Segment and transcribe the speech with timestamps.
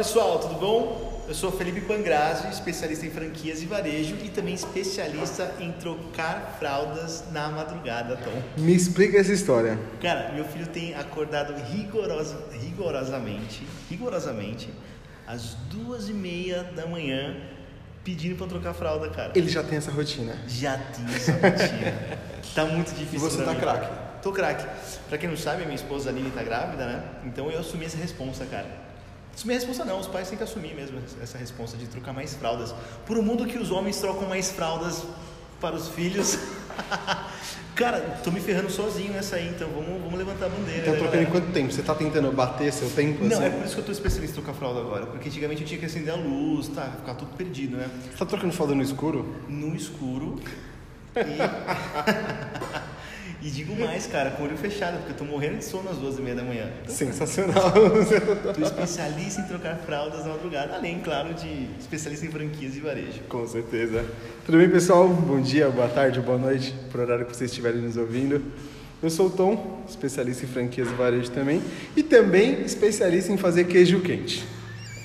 [0.00, 1.26] pessoal, tudo bom?
[1.28, 7.24] Eu sou Felipe Pangrazzi, especialista em franquias e varejo e também especialista em trocar fraldas
[7.30, 8.62] na madrugada, Tom.
[8.62, 9.78] Me explica essa história.
[10.00, 14.70] Cara, meu filho tem acordado rigorosa, rigorosamente, rigorosamente,
[15.26, 17.36] às duas e meia da manhã,
[18.02, 19.32] pedindo pra trocar fralda, cara.
[19.34, 20.34] Ele já tem essa rotina.
[20.48, 21.92] Já tem essa rotina.
[22.54, 23.28] tá muito difícil.
[23.28, 23.86] E você tá craque?
[24.22, 24.66] Tô craque.
[25.10, 27.04] Pra quem não sabe, minha esposa Aline tá grávida, né?
[27.26, 28.88] Então eu assumi essa responsa, cara.
[29.34, 32.34] Assumir a responsa não, os pais têm que assumir mesmo essa responsa de trocar mais
[32.34, 32.74] fraldas.
[33.06, 35.04] Por um mundo que os homens trocam mais fraldas
[35.60, 36.38] para os filhos.
[37.76, 40.84] cara, tô me ferrando sozinho nessa aí, então vamos, vamos levantar a bandeira.
[40.84, 41.72] Tá né, trocando em quanto tempo?
[41.72, 43.24] Você tá tentando bater seu tempo?
[43.24, 43.44] Não, assim?
[43.44, 45.06] é por isso que eu tô especialista em trocar fralda agora.
[45.06, 46.90] Porque antigamente eu tinha que acender a luz, tá?
[46.98, 47.88] Ficar tudo perdido, né?
[48.10, 49.34] Você tá trocando fralda no escuro?
[49.48, 50.40] no escuro
[51.16, 51.38] e...
[53.42, 55.96] e digo mais, cara, com o olho fechado, porque eu tô morrendo de sono às
[55.96, 56.70] duas e meia da manhã.
[56.86, 57.72] Sensacional.
[58.54, 63.20] Tô especialista em trocar fraldas na madrugada, além, claro, de especialista em franquias e varejo.
[63.30, 64.04] Com certeza.
[64.44, 65.08] Tudo bem, pessoal?
[65.08, 68.42] Bom dia, boa tarde, boa noite, por horário que vocês estiverem nos ouvindo.
[69.02, 71.62] Eu sou o Tom, especialista em franquias e varejo também,
[71.96, 74.44] e também especialista em fazer queijo quente.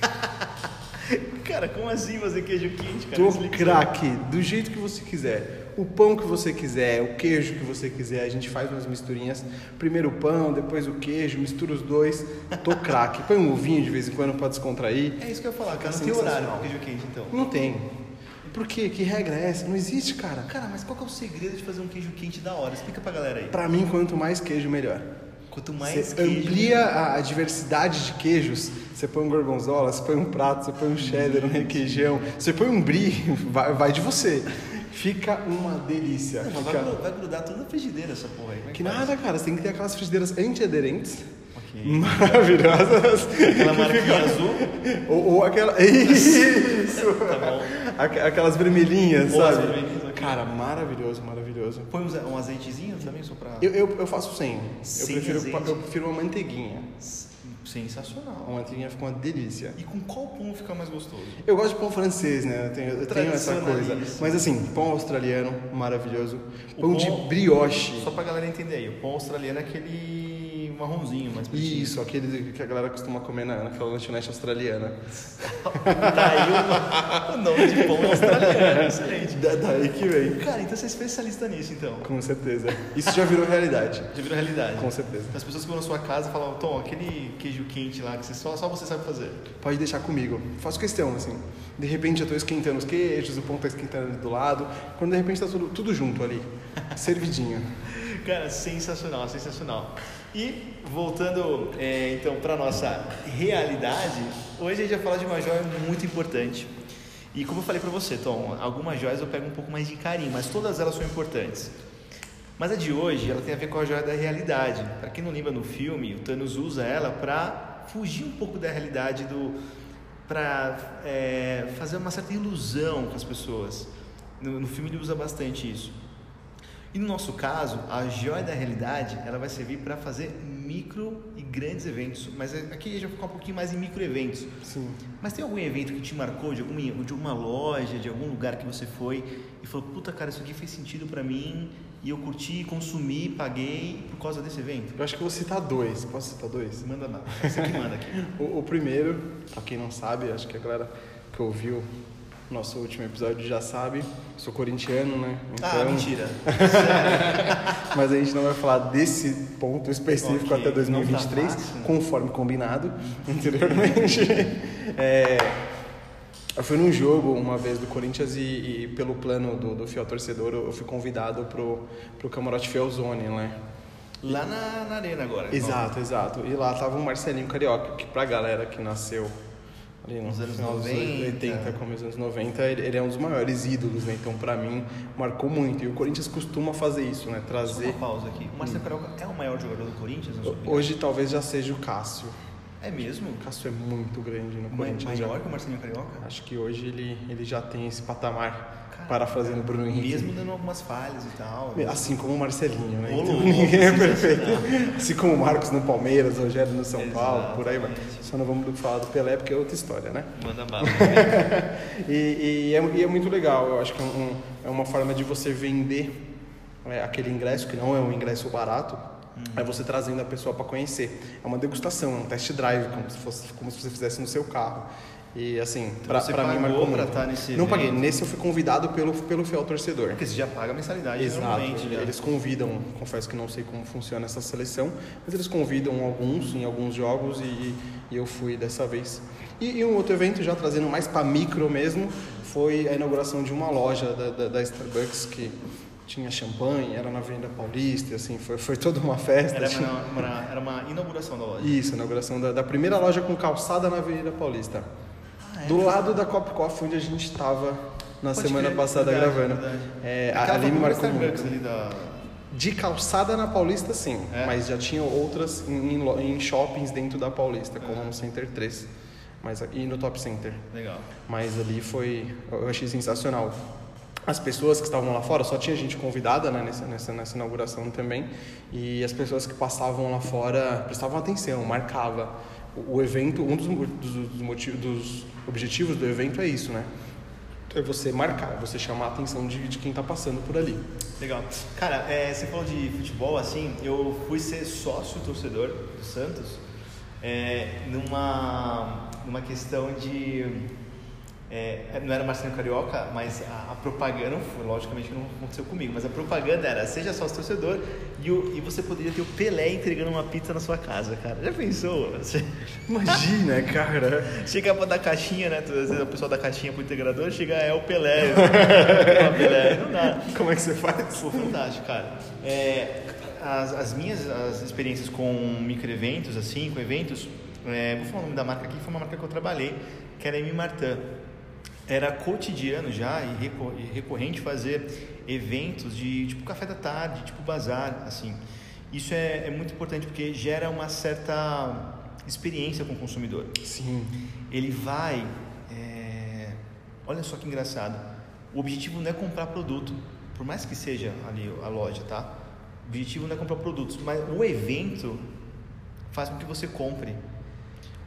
[1.45, 3.15] Cara, como assim fazer queijo quente, cara?
[3.15, 5.64] Tô craque, do jeito que você quiser.
[5.77, 9.43] O pão que você quiser, o queijo que você quiser, a gente faz umas misturinhas.
[9.77, 12.25] Primeiro o pão, depois o queijo, mistura os dois.
[12.63, 13.23] Tô craque.
[13.23, 15.15] Põe um ovinho de vez em quando pra descontrair.
[15.21, 15.93] É isso que eu ia falar, cara.
[15.93, 17.25] Não tem horário pro queijo quente, então.
[17.33, 17.75] Não tem.
[18.53, 18.87] Por quê?
[18.87, 19.67] Que regra é essa?
[19.67, 20.43] Não existe, cara.
[20.43, 22.73] Cara, mas qual que é o segredo de fazer um queijo quente da hora?
[22.73, 23.47] Explica pra galera aí.
[23.49, 25.01] Pra mim, quanto mais queijo, melhor.
[25.51, 26.39] Quanto mais Você queijo...
[26.39, 28.71] amplia a, a diversidade de queijos.
[28.93, 32.53] Você põe um gorgonzola, você põe um prato, você põe um cheddar, um requeijão, você
[32.53, 33.11] põe um brie,
[33.51, 34.41] vai, vai de você.
[35.13, 36.41] Fica uma delícia.
[36.43, 38.63] Não, Fica- vai, vai grudar tudo na frigideira essa porra aí.
[38.67, 38.95] É Que faz?
[38.97, 39.37] nada, cara.
[39.37, 41.17] Você tem que ter aquelas frigideiras antiaderentes.
[41.75, 43.27] Maravilhosas.
[43.33, 44.49] Aquela marquinha azul.
[45.09, 45.75] Ou, ou aquela.
[45.83, 47.13] Isso!
[47.13, 47.61] Tá bom.
[47.97, 49.57] Aqu- Aquelas vermelhinhas, Ou sabe?
[49.67, 50.13] vermelhinhas, ok.
[50.13, 51.81] Cara, maravilhoso, maravilhoso.
[51.91, 53.57] Põe um, azeitezinho também, só pra...
[53.61, 54.53] Eu, eu, eu faço sem.
[54.55, 55.67] Eu Sem prefiro, azeite.
[55.67, 56.81] eu prefiro uma manteiguinha.
[57.75, 58.45] Sensacional.
[58.47, 59.73] Uma manteiguinha fica uma delícia.
[59.77, 61.21] E com qual pão fica mais gostoso?
[61.45, 62.67] Eu gosto de pão francês, né?
[62.67, 63.97] Eu tenho, eu tenho essa coisa.
[64.21, 66.39] Mas assim, pão australiano, maravilhoso.
[66.77, 68.01] O Pão, de pão- brioche.
[68.03, 70.34] Só pra galera entender aí, o pão australiano é aquele
[70.75, 71.83] marronzinho, mais pretinho.
[71.83, 74.93] Isso, aquele que a galera costuma comer na, naquela lanchonete australiana.
[75.85, 79.35] Tá aí o, nome de pão australiano, excelente.
[79.35, 80.35] Da, daí que vem.
[80.35, 81.95] Cara, então você é especialista nisso, então.
[81.99, 82.67] Com certeza.
[82.95, 84.01] Isso já virou realidade.
[84.15, 84.77] Já virou realidade.
[84.77, 85.25] Com certeza.
[85.33, 88.33] As pessoas que vão na sua casa falam, Tom, aquele queijo quente lá que você
[88.33, 89.31] só, só você sabe fazer.
[89.61, 90.39] Pode deixar comigo.
[90.59, 91.37] Faço questão, assim.
[91.77, 94.67] De repente eu tô esquentando os queijos, o pão tá esquentando ali do lado.
[94.97, 96.41] Quando de repente tá tudo, tudo junto ali.
[96.95, 97.61] Servidinho.
[98.25, 99.95] Cara, sensacional, sensacional.
[100.35, 104.21] E voltando é, então para nossa realidade,
[104.59, 106.67] hoje a gente vai falar de uma joia muito importante.
[107.33, 109.95] E como eu falei para você, Tom, algumas joias eu pego um pouco mais de
[109.95, 111.71] carinho, mas todas elas são importantes.
[112.59, 114.83] Mas a de hoje, ela tem a ver com a joia da realidade.
[114.99, 118.69] Para quem não lembra no filme, o Thanos usa ela para fugir um pouco da
[118.69, 119.55] realidade do
[120.27, 120.77] para
[121.77, 123.87] fazer uma certa ilusão com as pessoas.
[124.41, 125.93] No, no filme ele usa bastante isso.
[126.95, 130.29] E no nosso caso, a joia da realidade, ela vai servir para fazer
[130.65, 132.29] micro e grandes eventos.
[132.37, 134.47] Mas aqui a gente vai focar um pouquinho mais em micro eventos.
[134.63, 134.89] Sim.
[135.21, 138.55] Mas tem algum evento que te marcou de alguma, de alguma loja, de algum lugar
[138.55, 139.21] que você foi
[139.61, 141.69] e falou, puta cara, isso aqui fez sentido para mim
[142.01, 144.93] e eu curti, consumi, paguei por causa desse evento?
[144.97, 146.05] Eu acho que eu vou citar dois.
[146.05, 146.81] Posso citar dois?
[146.83, 147.21] Manda lá.
[147.43, 148.07] Você que manda aqui.
[148.39, 149.21] O, o primeiro,
[149.53, 150.89] pra quem não sabe, acho que a galera
[151.33, 151.83] que ouviu
[152.49, 154.03] nosso último episódio já sabe.
[154.37, 155.37] Sou corintiano, né?
[155.61, 156.29] Ah, mentira.
[157.95, 161.81] Mas a gente não vai falar desse ponto específico Ok, até 2023, não tá fácil,
[161.83, 162.91] conforme combinado
[163.27, 164.21] anteriormente.
[164.97, 165.37] É,
[166.55, 170.05] eu fui num jogo uma vez do Corinthians e, e pelo plano do, do fiel
[170.05, 171.87] torcedor eu fui convidado pro,
[172.19, 173.51] pro camarote Fielzone, né?
[174.23, 175.55] Lá na, na arena agora.
[175.55, 176.39] Exato, exato.
[176.45, 179.29] E lá tava o Marcelinho Carioca, que pra galera que nasceu
[180.07, 181.25] ali Nos anos final dos 90.
[181.25, 184.17] 80, começo dos anos 90, ele, é um dos maiores ídolos, né?
[184.19, 184.83] Então pra mim
[185.17, 185.83] marcou muito.
[185.83, 187.39] E o Corinthians costuma fazer isso, né?
[187.41, 188.49] Só Trazer uma pausa aqui.
[188.53, 190.37] O Marcelo Carioca é o maior jogador do Corinthians?
[190.65, 192.27] Hoje talvez já seja o Cássio.
[192.85, 193.29] É mesmo?
[193.31, 195.19] O Cássio é muito grande no Corinthians.
[195.19, 195.39] Maior já.
[195.39, 196.19] que o Marcelinho Carioca?
[196.25, 198.83] Acho que hoje ele, ele já tem esse patamar.
[198.91, 200.09] Cara, parafraseando Bruno Henrique.
[200.09, 201.73] Mesmo dando algumas falhas e tal.
[201.89, 203.09] Assim como o Marcelinho, né?
[203.19, 204.41] Então, ninguém é perfeito.
[204.95, 207.91] Assim como o Marcos no Palmeiras, o Rogério no São Paulo, por aí vai.
[207.91, 208.23] Exatamente.
[208.23, 210.23] Só não vamos falar do Pelé porque é outra história, né?
[210.43, 210.87] Manda bala.
[212.07, 214.35] E, e é, e é muito legal, eu acho que é, um-
[214.65, 216.11] é uma forma de você vender
[216.85, 218.97] é, aquele ingresso, que não é um ingresso barato,
[219.55, 221.39] É você trazendo a pessoa para conhecer.
[221.43, 224.27] É uma degustação, é um test drive, como se, fosse, como se você fizesse no
[224.27, 224.83] seu carro.
[225.35, 227.03] E assim, Então para mim pagou marcou muito.
[227.03, 227.99] estar nesse Não paguei, evento?
[227.99, 230.09] nesse eu fui convidado pelo, pelo fiel torcedor.
[230.11, 231.61] Porque você já paga a mensalidade Exato,
[232.01, 234.89] eles convidam, confesso que não sei como funciona essa seleção,
[235.25, 237.75] mas eles convidam alguns em alguns jogos e,
[238.09, 239.21] e eu fui dessa vez.
[239.59, 242.07] E, e um outro evento, já trazendo mais para micro mesmo,
[242.43, 245.51] foi a inauguração de uma loja da, da, da Starbucks que
[246.05, 249.57] tinha champanhe, era na Avenida Paulista, assim, foi, foi toda uma festa.
[249.57, 251.67] Era tinha- uma, uma- era uma inauguração da loja.
[251.67, 254.83] Isso, a inauguração da, da primeira loja com calçada na Avenida Paulista.
[255.55, 255.67] Ah, é?
[255.67, 257.71] Do lado da Cop Coffee, onde a gente estava
[258.21, 259.61] na Pode semana crer, passada verdade, gravando.
[259.61, 259.83] verdade.
[260.03, 261.41] É, a- Aquela ali me marcou muito.
[261.41, 261.89] ali da...
[262.53, 264.17] De calçada na Paulista, sim.
[264.33, 264.45] É?
[264.45, 268.05] Mas já tinha outras em, em em shoppings dentro da Paulista, como É.
[268.05, 268.87] no Center 3
[269.43, 270.53] mas, e no Top Center.
[270.73, 270.97] Legal.
[271.29, 272.33] Mas ali foi.
[272.51, 273.53] Eu achei sensacional.
[274.27, 277.91] As pessoas que estavam lá fora, só tinha gente convidada né, nessa, nessa, nessa inauguração
[277.91, 278.27] também.
[278.71, 282.35] E as pessoas que passavam lá fora prestavam atenção, marcava.
[282.75, 286.83] O, o evento, um dos, dos, dos motivos, dos objetivos do evento é isso, né?
[287.75, 290.79] É você marcar, você chamar a atenção de, de quem está passando por ali.
[291.19, 291.43] Legal.
[291.77, 296.57] Cara, é, você falou de futebol, assim, eu fui ser sócio torcedor do Santos
[297.21, 300.45] é, numa, numa questão de.
[301.55, 306.03] É, não era Marcelo Carioca, mas a, a propaganda, não logicamente não aconteceu comigo, mas
[306.03, 307.79] a propaganda era seja sócio torcedor
[308.21, 311.37] e, o, e você poderia ter o Pelé entregando uma pizza na sua casa, cara.
[311.41, 312.11] Já pensou?
[312.17, 312.43] Você
[312.89, 314.21] Imagina, cara.
[314.45, 315.59] chega pra dar caixinha, né?
[315.59, 318.31] Às vezes o pessoal da caixinha pro integrador chega, é o Pelé.
[318.35, 319.77] é o Pelé.
[319.77, 320.21] Não dá.
[320.35, 321.21] Como é que você faz?
[321.21, 322.17] Pô, fantástico, cara.
[322.43, 323.03] É,
[323.41, 325.31] as, as minhas as experiências com
[325.61, 327.29] microeventos, assim, com eventos,
[327.65, 329.73] é, vou falar o nome da marca aqui, foi uma marca que eu trabalhei,
[330.19, 330.51] que era M.
[330.51, 330.97] Martin.
[331.87, 338.03] Era cotidiano já e recor- recorrente fazer eventos de tipo café da tarde, tipo bazar,
[338.07, 338.35] assim.
[338.91, 341.93] Isso é, é muito importante porque gera uma certa
[342.27, 344.05] experiência com o consumidor Sim.
[344.51, 345.25] ele vai.
[345.71, 346.51] é,
[347.05, 347.99] Olha só que engraçado.
[348.53, 349.93] O objetivo não é comprar produto,
[350.35, 352.33] por mais que seja ali a loja, tá?
[352.85, 355.19] O objetivo não é comprar produtos, mas o evento
[356.11, 357.13] faz com que você compre.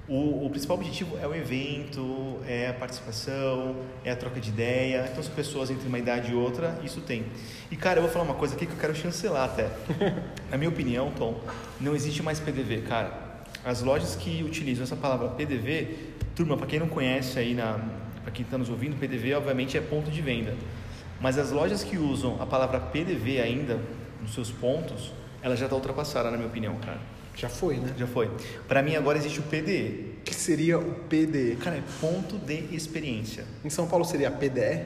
[0.09, 5.07] O, o principal objetivo é o evento, é a participação, é a troca de ideia.
[5.07, 7.27] Então, as pessoas entre uma idade e outra, isso tem.
[7.71, 9.69] E, cara, eu vou falar uma coisa aqui que eu quero chancelar até.
[10.51, 11.39] Na minha opinião, Tom,
[11.79, 13.29] não existe mais PDV, cara.
[13.63, 17.79] As lojas que utilizam essa palavra PDV, turma, para quem não conhece aí, na,
[18.23, 20.55] para quem está nos ouvindo, PDV obviamente é ponto de venda.
[21.21, 23.79] Mas as lojas que usam a palavra PDV ainda
[24.23, 25.13] nos seus pontos,
[25.43, 27.18] ela já está ultrapassada, na minha opinião, cara.
[27.39, 27.95] Já foi, né?
[27.97, 28.29] Já foi.
[28.67, 30.17] Para mim agora existe o PDE.
[30.25, 31.57] Que seria o PDE?
[31.63, 33.45] Cara, é ponto de experiência.
[33.65, 34.83] Em São Paulo seria PDE?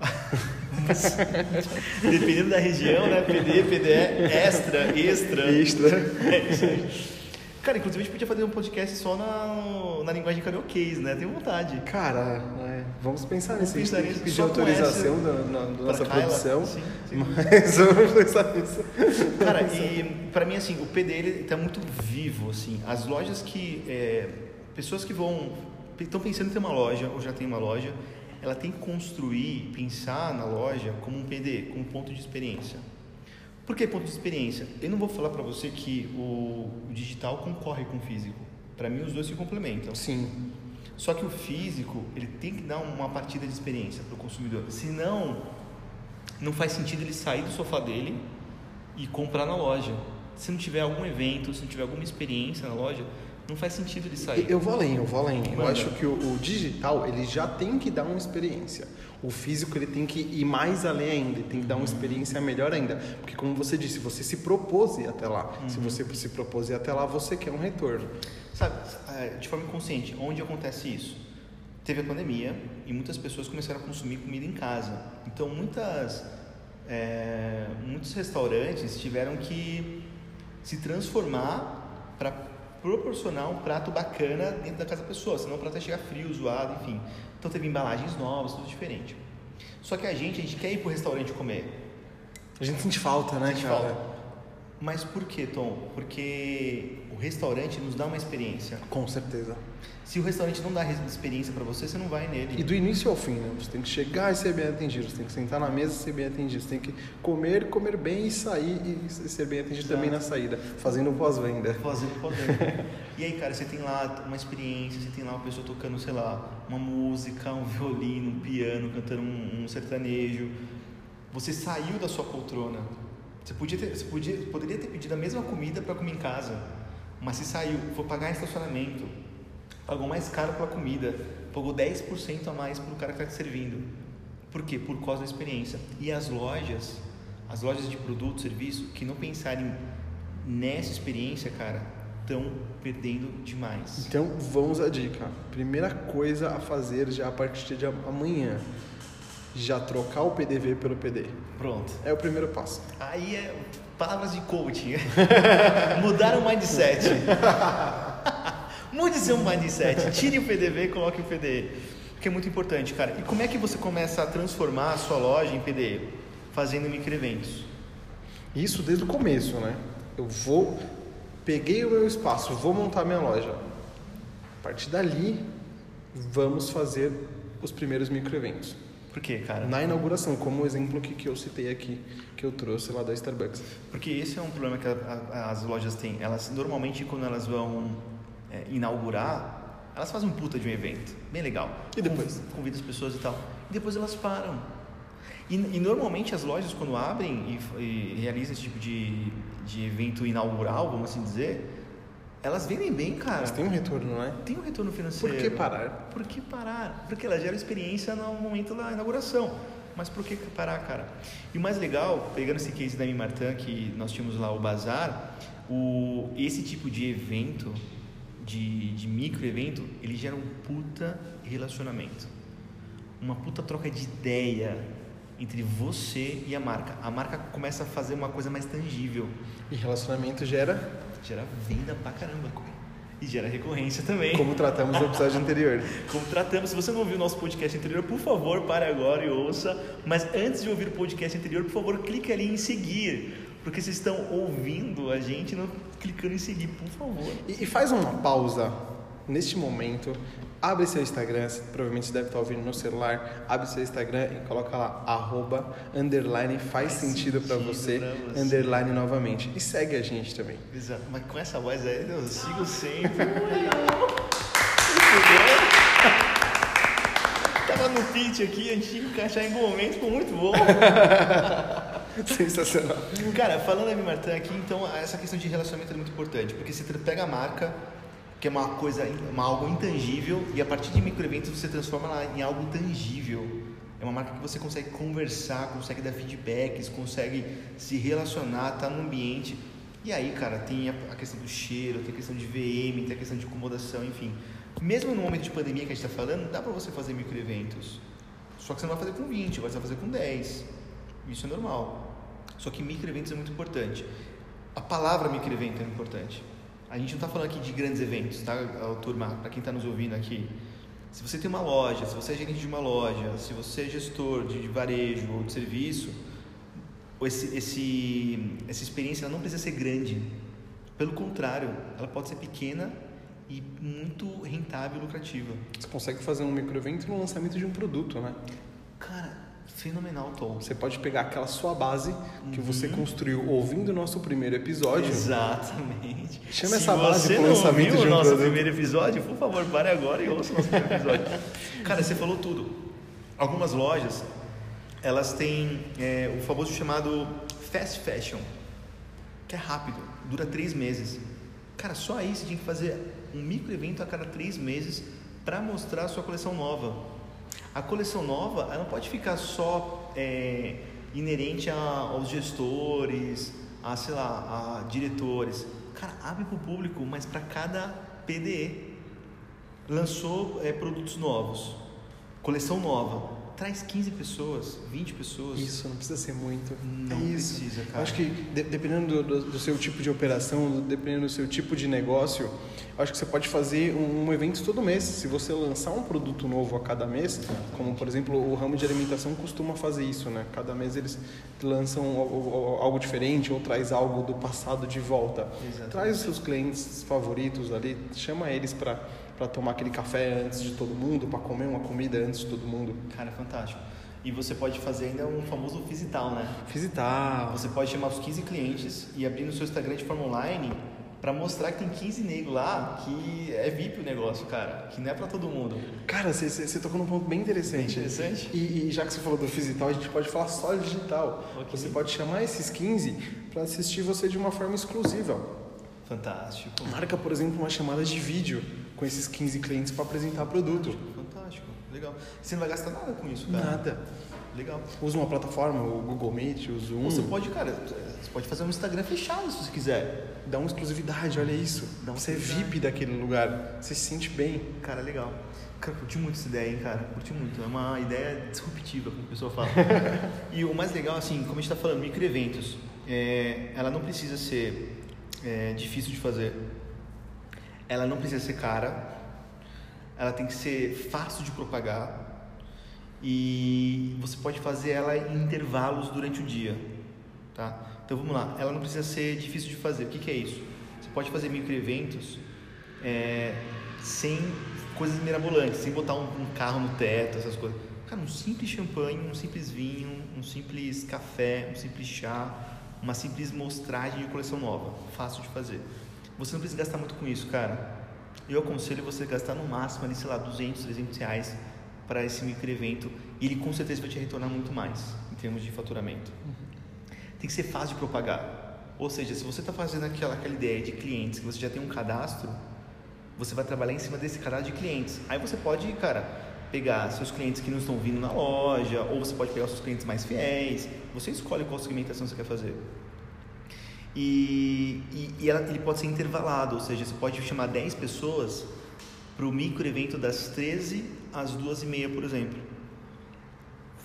[2.02, 3.22] Dependendo da região, né?
[3.22, 5.50] PDE, PDE, extra, extra.
[5.50, 5.98] Extra.
[6.30, 6.90] É isso aí.
[7.62, 11.14] Cara, inclusive a gente podia fazer um podcast só na, na linguagem carioquês, né?
[11.14, 11.80] Tenho vontade.
[11.86, 12.42] Cara,
[13.02, 13.74] vamos pensar nisso.
[13.78, 14.20] Gente pensar nisso.
[14.20, 16.22] pedir autorização da, na- da pra nossa Kyla.
[16.22, 16.66] produção.
[16.66, 17.16] Sim, sim.
[17.16, 18.84] Mas vamos pensar nisso.
[19.38, 22.80] Cara, e pra mim, assim, o PD ele tá muito vivo, assim.
[22.86, 23.82] As lojas que...
[23.88, 24.28] é,
[24.74, 25.52] pessoas que vão...
[26.00, 27.92] Estão pensando em ter uma loja, ou já tem uma loja,
[28.42, 32.78] ela tem que construir, pensar na loja como um PD, como um ponto de experiência.
[33.64, 34.66] Por que ponto de experiência?
[34.82, 38.34] Eu não vou falar pra você que o, digital concorre com o físico.
[38.76, 39.94] Pra mim, os dois se complementam.
[39.94, 40.28] Sim.
[40.96, 44.64] Só que o físico, ele tem que dar uma partida de experiência para o consumidor.
[44.68, 45.42] Senão,
[46.40, 48.16] não faz sentido ele sair do sofá dele
[48.96, 49.94] e comprar na loja.
[50.36, 53.04] Se não tiver algum evento, se não tiver alguma experiência na loja,
[53.48, 54.46] não faz sentido ele sair.
[54.48, 55.42] Eu vou além, eu vou além.
[55.52, 58.88] Eu acho que o, o digital, ele já tem que dar uma experiência.
[59.22, 62.40] O físico, ele tem que ir mais além ainda, ele tem que dar uma experiência
[62.40, 62.96] melhor ainda.
[63.20, 65.52] Porque como você disse, você se propôs ir até lá.
[65.68, 68.08] Se você se propôs ir até lá, você quer um retorno.
[68.54, 68.76] Sabe,
[69.16, 71.16] é, de forma inconsciente, onde acontece isso?
[71.84, 72.54] Teve a pandemia
[72.86, 74.96] e muitas pessoas começaram a consumir comida em casa.
[75.26, 76.24] Então, muitas,
[76.88, 80.04] é, muitos restaurantes tiveram que
[80.62, 82.30] se transformar para
[82.80, 86.32] proporcionar um prato bacana dentro da casa da pessoa, senão o prato ia chegar frio,
[86.32, 87.00] zoado, enfim.
[87.38, 89.16] Então, teve embalagens novas, tudo diferente.
[89.82, 91.82] Só que a gente, a gente quer ir pro restaurante comer.
[92.60, 93.80] A gente sente falta, né, Sente cara?
[93.80, 94.14] falta.
[94.80, 95.88] Mas por que, Tom?
[95.94, 98.78] Porque o restaurante nos dá uma experiência.
[98.90, 99.56] Com certeza.
[100.04, 102.56] Se o restaurante não dá experiência pra você, você não vai nele.
[102.58, 103.50] E do início ao fim, né?
[103.58, 105.96] Você tem que chegar e ser bem atendido, você tem que sentar na mesa e
[105.96, 109.86] ser bem atendido, você tem que comer, comer bem e sair e ser bem atendido
[109.86, 109.94] Exato.
[109.94, 111.72] também na saída, fazendo pós-venda.
[111.74, 112.84] Fazendo podendo.
[113.16, 116.12] e aí, cara, você tem lá uma experiência, você tem lá uma pessoa tocando, sei
[116.12, 120.50] lá, uma música, um violino, um piano, cantando um, um sertanejo.
[121.32, 122.78] Você saiu da sua poltrona
[123.44, 126.62] Você, podia ter, você podia, poderia ter pedido a mesma comida para comer em casa,
[127.24, 129.04] mas se saiu, for pagar estacionamento,
[129.86, 131.14] pagou mais caro pela comida,
[131.54, 133.82] pagou 10% a mais para o cara que está te servindo.
[134.52, 134.78] Por quê?
[134.78, 135.80] Por causa da experiência.
[135.98, 136.98] E as lojas,
[137.48, 139.74] as lojas de produto, serviço, que não pensarem
[140.46, 141.82] nessa experiência, cara,
[142.20, 142.52] estão
[142.82, 144.06] perdendo demais.
[144.06, 145.26] Então vamos à dica.
[145.50, 148.60] Primeira coisa a fazer já a partir de amanhã.
[149.54, 151.26] Já trocar o PDV pelo PD.
[151.58, 151.92] Pronto.
[152.04, 152.82] É o primeiro passo.
[152.98, 153.54] Aí é
[153.98, 154.94] palavras de coaching.
[156.02, 157.08] Mudar o mindset.
[158.92, 160.10] Mude seu mindset.
[160.12, 161.70] Tire o PDV e coloque o PDE.
[162.20, 163.16] Que é muito importante, cara.
[163.18, 166.08] E como é que você começa a transformar a sua loja em PDE?
[166.52, 167.64] Fazendo microeventos.
[168.54, 169.76] Isso desde o começo, né?
[170.16, 170.78] Eu vou,
[171.44, 173.50] peguei o meu espaço, vou montar minha loja.
[173.50, 175.44] A partir dali,
[176.14, 177.12] vamos fazer
[177.60, 178.76] os primeiros microeventos.
[179.14, 179.64] Por quê, cara?
[179.64, 182.00] Na inauguração, como o exemplo que, que eu citei aqui,
[182.36, 183.62] que eu trouxe lá da Starbucks.
[183.88, 184.92] Porque esse é um problema que a,
[185.32, 186.16] a, as lojas têm.
[186.20, 187.92] Elas, normalmente, quando elas vão
[188.50, 191.70] é, inaugurar, elas fazem um puta de um evento, bem legal.
[191.96, 192.42] E depois?
[192.56, 193.38] Convida as pessoas e tal.
[193.70, 194.60] E depois elas param.
[195.48, 199.30] E, e normalmente as lojas, quando abrem e, e realizam esse tipo de,
[199.64, 201.83] de evento inaugural, vamos assim dizer,
[202.44, 203.38] elas vendem bem, cara.
[203.38, 204.30] Elas têm um retorno, não é?
[204.44, 205.34] Tem um retorno financeiro.
[205.34, 205.88] Por que parar?
[206.12, 207.06] Por que parar?
[207.08, 209.58] Porque ela gera experiência no momento da inauguração.
[209.96, 211.08] Mas por que parar, cara?
[211.54, 215.36] E o mais legal, pegando esse case da Mimartan, que nós tínhamos lá o bazar,
[215.70, 217.72] o, esse tipo de evento,
[218.44, 222.28] de, de micro evento, ele gera um puta relacionamento.
[223.22, 224.76] Uma puta troca de ideia
[225.40, 226.94] entre você e a marca.
[227.02, 229.28] A marca começa a fazer uma coisa mais tangível.
[229.70, 232.50] E relacionamento gera gera venda pra caramba.
[233.20, 234.36] E gera recorrência também.
[234.36, 235.82] Como tratamos no episódio anterior.
[236.12, 236.70] Como tratamos.
[236.70, 239.80] Se você não ouviu o nosso podcast anterior, por favor, pare agora e ouça.
[240.04, 243.34] Mas antes de ouvir o podcast anterior, por favor, clique ali em seguir.
[243.62, 247.32] Porque vocês estão ouvindo a gente não clicando em seguir, por favor.
[247.48, 248.70] E, e faz uma pausa
[249.26, 250.12] neste momento
[250.64, 254.74] abre seu Instagram, provavelmente você deve estar ouvindo no celular, abre seu Instagram e coloca
[254.74, 259.52] lá, arroba, underline, faz, faz sentido, sentido para você, você, underline novamente.
[259.54, 260.58] E segue a gente também.
[260.74, 263.10] Exato, mas com essa voz aí eu sigo sempre.
[267.66, 270.52] Tava no pitch aqui, a gente tinha que encaixar em algum momento, ficou muito bom.
[272.26, 272.96] Sensacional.
[273.34, 276.84] Cara, falando da Martin aqui, então essa questão de relacionamento é muito importante, porque você
[276.84, 277.74] pega a marca,
[278.44, 282.36] que é uma coisa, uma, algo intangível, e a partir de microeventos você transforma ela
[282.36, 283.62] em algo tangível.
[283.98, 287.42] É uma marca que você consegue conversar, consegue dar feedbacks, consegue
[287.78, 289.56] se relacionar, tá no ambiente.
[290.04, 293.18] E aí, cara, tem a, questão do cheiro, tem a questão de VM, tem a
[293.18, 294.30] questão de acomodação, enfim.
[294.78, 297.98] Mesmo no momento de pandemia que a gente está falando, dá para você fazer microeventos.
[298.58, 300.64] Só que você não vai fazer com 20, agora você vai fazer com 10.
[301.30, 302.14] Isso é normal.
[302.58, 304.04] Só que microeventos é muito importante.
[304.76, 306.44] A palavra microevento é importante.
[306.94, 308.56] A gente não está falando aqui de grandes eventos, tá,
[309.02, 309.26] turma?
[309.26, 310.48] Para quem está nos ouvindo aqui.
[311.10, 313.86] Se você tem uma loja, se você é gerente de uma loja, se você é
[313.86, 316.10] gestor de, varejo ou de serviço,
[317.20, 320.22] esse, esse, essa experiência não precisa ser grande.
[320.96, 322.92] Pelo contrário, ela pode ser pequena
[323.50, 325.52] e muito rentável e lucrativa.
[325.76, 328.32] Você consegue fazer um microevento no lançamento de um produto, né?
[329.84, 330.54] Fenomenal, Tom.
[330.54, 332.16] Você pode pegar aquela sua base
[332.50, 332.64] que uhum.
[332.64, 335.10] você construiu ouvindo o nosso primeiro episódio.
[335.10, 336.40] Exatamente.
[336.50, 338.44] Chama Se essa base para o lançamento de um nosso produto.
[338.44, 341.26] primeiro episódio, por favor, pare agora e ouça o nosso primeiro episódio.
[341.84, 342.74] Cara, você falou tudo.
[343.36, 344.24] Algumas lojas,
[345.02, 347.28] elas têm é, o famoso chamado
[347.70, 348.38] fast fashion,
[349.46, 349.98] que é rápido,
[350.30, 351.20] dura três meses.
[351.76, 352.98] Cara, só aí você tinha que fazer
[353.34, 355.04] um micro evento a cada três meses
[355.44, 357.12] para mostrar a sua coleção nova
[357.74, 360.76] a coleção nova ela não pode ficar só é,
[361.12, 363.52] inerente a, aos gestores,
[363.82, 365.66] a sei lá, a diretores.
[365.94, 367.88] Cara, abre para o público, mas para cada
[368.26, 368.94] PDE.
[369.86, 371.76] Lançou é, produtos novos,
[372.42, 375.58] coleção nova traz 15 pessoas, 20 pessoas.
[375.58, 376.76] Isso, não precisa ser muito.
[376.82, 378.02] Não é precisa, cara.
[378.02, 381.76] Acho que de, dependendo do, do, do, seu tipo de operação, dependendo do seu tipo
[381.76, 382.50] de negócio,
[382.98, 385.04] acho que você pode fazer um, um, evento todo mês.
[385.04, 387.40] Se você lançar um produto novo a cada mês,
[387.76, 390.44] como por exemplo o ramo de alimentação costuma fazer isso, né?
[390.52, 391.18] Cada mês eles
[391.62, 392.04] lançam
[392.80, 395.48] algo diferente ou traz algo do passado de volta.
[395.62, 395.90] Exatamente.
[395.90, 399.00] Traz os seus clientes favoritos ali, chama eles para
[399.36, 402.66] para tomar aquele café antes de todo mundo, para comer uma comida antes de todo
[402.66, 402.96] mundo.
[403.16, 403.80] Cara, fantástico.
[404.24, 406.48] E você pode fazer ainda um famoso visital, né?
[406.72, 407.52] Visital.
[407.52, 410.72] Você pode chamar os 15 clientes e abrir no seu Instagram de forma online
[411.24, 414.88] Pra mostrar que tem 15 negros lá, que é VIP o negócio, cara.
[414.88, 415.80] Que não é pra todo mundo.
[416.06, 417.98] Cara, você, tocou num ponto bem interessante.
[417.98, 418.50] Bem interessante.
[418.52, 421.42] E, e já que você falou do digital, a gente pode falar só digital.
[421.56, 421.68] Ok.
[421.72, 423.12] Você pode chamar esses 15
[423.50, 425.40] para assistir você de uma forma exclusiva.
[426.06, 426.86] Fantástico.
[426.90, 428.62] Marca, por exemplo, uma chamada de vídeo
[429.04, 430.96] com esses 15 clientes para apresentar produto.
[431.14, 431.66] Fantástico.
[431.92, 432.14] Legal.
[432.42, 433.64] Você não vai gastar nada com isso, cara.
[433.64, 434.00] Nada.
[434.56, 434.80] Legal.
[435.02, 437.04] Usa uma plataforma, o Google Meet, o Zoom.
[437.04, 440.42] Você pode, cara, você pode fazer um Instagram fechado se você quiser.
[440.46, 441.86] Dá uma exclusividade, olha isso.
[442.02, 442.34] Dá você é.
[442.34, 443.78] VIP daquele lugar.
[443.80, 444.62] Você se sente bem.
[444.80, 445.32] Cara, legal.
[445.80, 447.04] Cara, curti muito essa ideia, hein, cara.
[447.12, 447.62] Curti muito.
[447.62, 449.68] É uma ideia disruptiva, como a pessoa fala.
[450.52, 454.36] e o mais legal, assim, como a gente tá falando, microeventos, é, ela não precisa
[454.38, 455.04] ser
[455.44, 456.54] é, difícil de fazer.
[457.94, 459.14] Ela não precisa ser cara.
[460.18, 462.20] Ela tem que ser fácil de propagar.
[463.22, 466.76] E você pode fazer ela em intervalos durante o dia,
[467.54, 467.78] tá?
[468.04, 468.56] Então vamos lá.
[468.58, 470.04] Ela não precisa ser difícil de fazer.
[470.04, 470.60] O que, que é isso?
[471.00, 472.38] Você pode fazer microeventos
[473.02, 473.54] é,
[474.02, 474.38] sem
[474.98, 477.80] coisas mirabolantes, sem botar um, um carro no teto, essas coisas.
[478.08, 482.52] Cara, um simples champanhe, um simples vinho, um simples café, um simples chá,
[483.00, 485.80] uma simples mostragem de coleção nova, fácil de fazer.
[486.38, 488.04] Você não precisa gastar muito com isso, cara.
[488.48, 491.56] Eu aconselho você gastar no máximo ali, sei lá, 200, 300 reais
[492.06, 493.10] para esse microevento
[493.40, 496.30] e ele com certeza vai te retornar muito mais em termos de faturamento.
[497.38, 498.94] Tem que ser fácil de propagar.
[498.98, 501.82] Ou seja, se você está fazendo aquela, aquela ideia de clientes, que você já tem
[501.82, 502.48] um cadastro,
[503.38, 505.20] você vai trabalhar em cima desse cadastro de clientes.
[505.28, 506.22] Aí você pode, cara,
[506.70, 509.82] pegar seus clientes que não estão vindo na loja, ou você pode pegar os seus
[509.82, 510.88] clientes mais fiéis.
[511.12, 512.74] Você escolhe qual segmentação você quer fazer.
[514.14, 518.64] E, e, e ela- ele pode ser intervalado, ou seja, você pode chamar 10 pessoas
[519.36, 522.58] para o microevento das 13 às 2h30, por exemplo.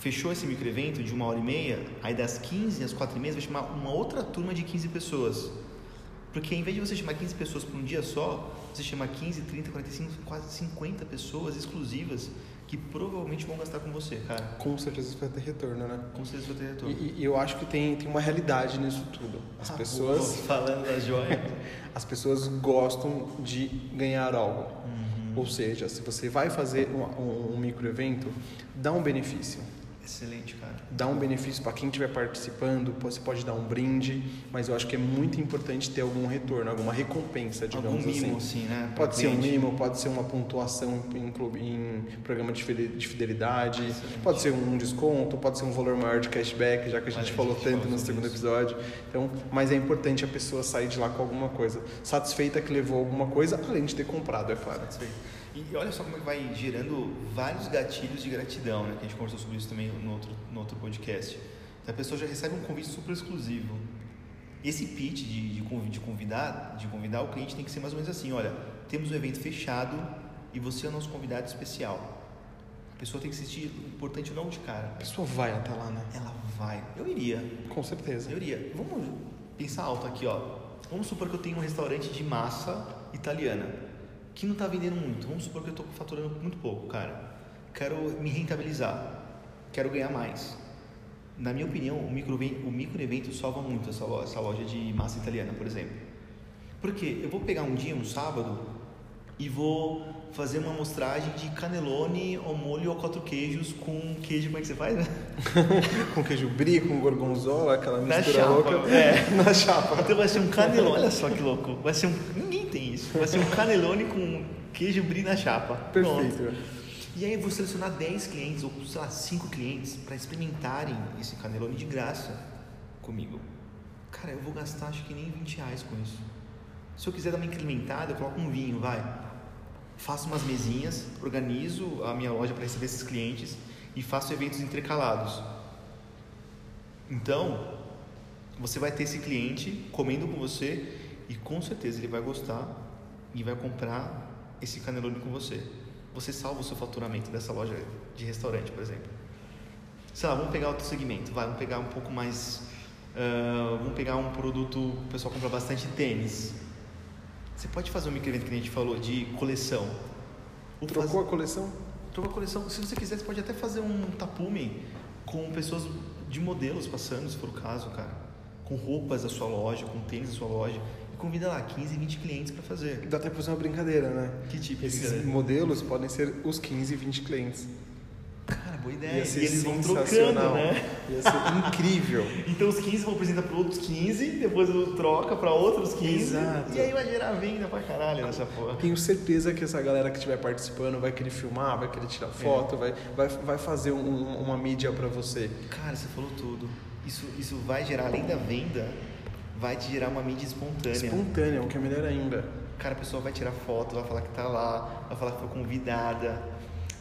[0.00, 3.34] Fechou esse microevento de uma hora e meia, aí das 15 às 4 e meia
[3.34, 5.50] você vai chamar uma outra turma de 15 pessoas.
[6.32, 9.42] Porque em vez de você chamar 15 pessoas por um dia só, você chama 15,
[9.42, 12.30] 30, 45, quase 50 pessoas exclusivas
[12.70, 14.40] que provavelmente vão gastar com você, cara.
[14.60, 15.98] Com certeza vai ter retorno, né?
[16.14, 16.96] Com certeza vai ter retorno.
[17.00, 19.40] e- e eu acho que tem, tem uma realidade nisso tudo.
[19.60, 21.40] As Ah, pessoas, falando da joia.
[21.92, 24.70] as pessoas gostam de ganhar algo.
[24.84, 25.32] Uhum.
[25.34, 28.28] Ou seja, se você vai fazer um, um, um microevento,
[28.76, 29.60] dá um benefício.
[30.04, 30.74] Excelente, cara.
[30.90, 34.86] Dá um benefício para quem estiver participando, você pode dar um brinde, mas eu acho
[34.86, 38.58] que é muito importante ter algum retorno, alguma recompensa, digamos Algum mimo, assim.
[38.60, 38.92] assim, né?
[38.96, 43.06] Pode ser um mimo, pode ser uma pontuação em, clube, em programa de fide- de
[43.06, 44.18] fidelidade, Excelente.
[44.22, 47.30] pode ser um desconto, pode ser um valor maior de cashback, já que a gente
[47.30, 48.34] a falou gente tanto falou no sobre segundo isso.
[48.34, 48.76] episódio.
[49.08, 52.98] Então, mas é importante a pessoa sair de lá com alguma coisa, satisfeita que levou
[52.98, 54.80] alguma coisa, além de ter comprado, é claro.
[54.80, 55.12] Satisfeito.
[55.54, 58.92] E olha só como é que vai gerando vários gatilhos de gratidão, né?
[58.92, 61.36] Que a gente conversou sobre isso também no outro, no outro podcast.
[61.82, 63.76] Então a pessoa já recebe um convite super exclusivo.
[64.62, 67.92] Esse pitch de, de, convi- de convidar, de convidar o cliente tem que ser mais
[67.92, 68.52] ou menos assim, olha,
[68.88, 69.98] temos um evento fechado
[70.52, 72.18] e você é o nosso convidado especial.
[72.94, 74.88] A pessoa tem que se sentir importante não de cara.
[74.88, 76.04] A pessoa vai até lá, né?
[76.14, 76.84] Ela vai.
[76.96, 77.42] Eu iria.
[77.70, 78.30] Com certeza.
[78.30, 78.72] Eu iria.
[78.76, 79.08] Vamos
[79.56, 80.58] pensar alto aqui, ó.
[80.90, 83.89] Vamos supor que eu tenho um restaurante de massa italiana
[84.34, 85.26] que não está vendendo muito.
[85.26, 87.34] Vamos supor que eu estou faturando muito pouco, cara.
[87.74, 89.22] Quero me rentabilizar.
[89.72, 90.56] Quero ganhar mais.
[91.38, 95.18] Na minha opinião, o micro o microevento salva muito essa loja, essa loja de massa
[95.18, 95.96] italiana, por exemplo.
[96.80, 97.20] Por quê?
[97.22, 98.58] Eu vou pegar um dia, um sábado,
[99.38, 104.58] e vou fazer uma amostragem de canelone ao molho a quatro queijos com queijo, como
[104.58, 105.06] é que você faz, né?
[106.14, 108.90] com queijo brie, com gorgonzola, aquela Na mistura chapa, louca.
[108.90, 109.30] é.
[109.34, 110.00] Na chapa.
[110.00, 111.74] Então vai ser um canelone, olha só que louco.
[111.82, 112.14] Vai ser um.
[112.36, 112.66] Ninguém
[113.00, 113.18] isso.
[113.18, 115.74] Vai ser um canelone com queijo brie na chapa.
[115.92, 116.36] Pronto.
[116.36, 116.80] Perfeito.
[117.16, 121.34] E aí eu vou selecionar 10 clientes, ou sei lá, 5 clientes, para experimentarem esse
[121.36, 122.38] canelone de graça
[123.02, 123.40] comigo.
[124.12, 126.18] Cara, eu vou gastar acho que nem 20 reais com isso.
[126.96, 129.02] Se eu quiser dar uma incrementada, eu coloco um vinho, vai.
[129.96, 133.56] Faço umas mesinhas, organizo a minha loja para receber esses clientes
[133.96, 135.42] e faço eventos intercalados.
[137.10, 137.78] Então,
[138.58, 140.96] você vai ter esse cliente comendo com você
[141.28, 142.89] e com certeza ele vai gostar
[143.34, 144.28] e vai comprar
[144.60, 145.62] esse canelone com você.
[146.14, 147.76] Você salva o seu faturamento dessa loja
[148.16, 149.08] de restaurante, por exemplo.
[150.12, 152.62] Sei lá, vamos pegar outro segmento, vai, vamos pegar um pouco mais.
[153.16, 156.52] ah, vamos pegar um produto, o pessoal compra bastante tênis.
[157.56, 159.88] Você pode fazer um microevento que a gente falou de coleção.
[160.80, 161.72] Ou Trocou faz- a coleção?
[162.12, 162.68] Trocou a coleção.
[162.68, 164.84] Se você quiser, você pode até fazer um tapume
[165.26, 165.86] com pessoas
[166.28, 168.10] de modelos passando, se for o caso, cara.
[168.64, 170.80] Com roupas da sua loja, com tênis da sua loja.
[171.20, 173.06] Convida lá 15, 20 clientes para fazer.
[173.08, 174.30] Dá até pra fazer uma brincadeira, né?
[174.48, 175.28] Que tipo de Esses brincadeira?
[175.32, 177.66] modelos podem ser os 15, 20 clientes.
[178.46, 179.18] Cara, boa ideia.
[179.18, 180.54] Ia ser e eles vão trocando, sensacional.
[180.54, 180.90] né?
[181.10, 182.24] Ia ser incrível.
[182.48, 186.14] Então os 15 vão apresentar para outros 15, depois troca para outros 15.
[186.36, 186.72] Exato.
[186.74, 188.74] E aí vai gerar venda pra caralho nessa porra.
[188.76, 192.76] Tenho certeza que essa galera que estiver participando vai querer filmar, vai querer tirar foto,
[192.76, 195.48] vai, vai, vai fazer um- uma mídia pra você.
[195.70, 196.68] Cara, você falou tudo.
[197.06, 198.88] Isso, isso vai gerar, além da venda,
[199.60, 200.96] vai te gerar uma mídia espontânea.
[200.96, 202.44] Espontâneo, o que é melhor ainda.
[202.78, 205.48] Cara, a pessoa vai tirar foto, vai falar que tá lá, vai falar que foi
[205.48, 206.42] convidada.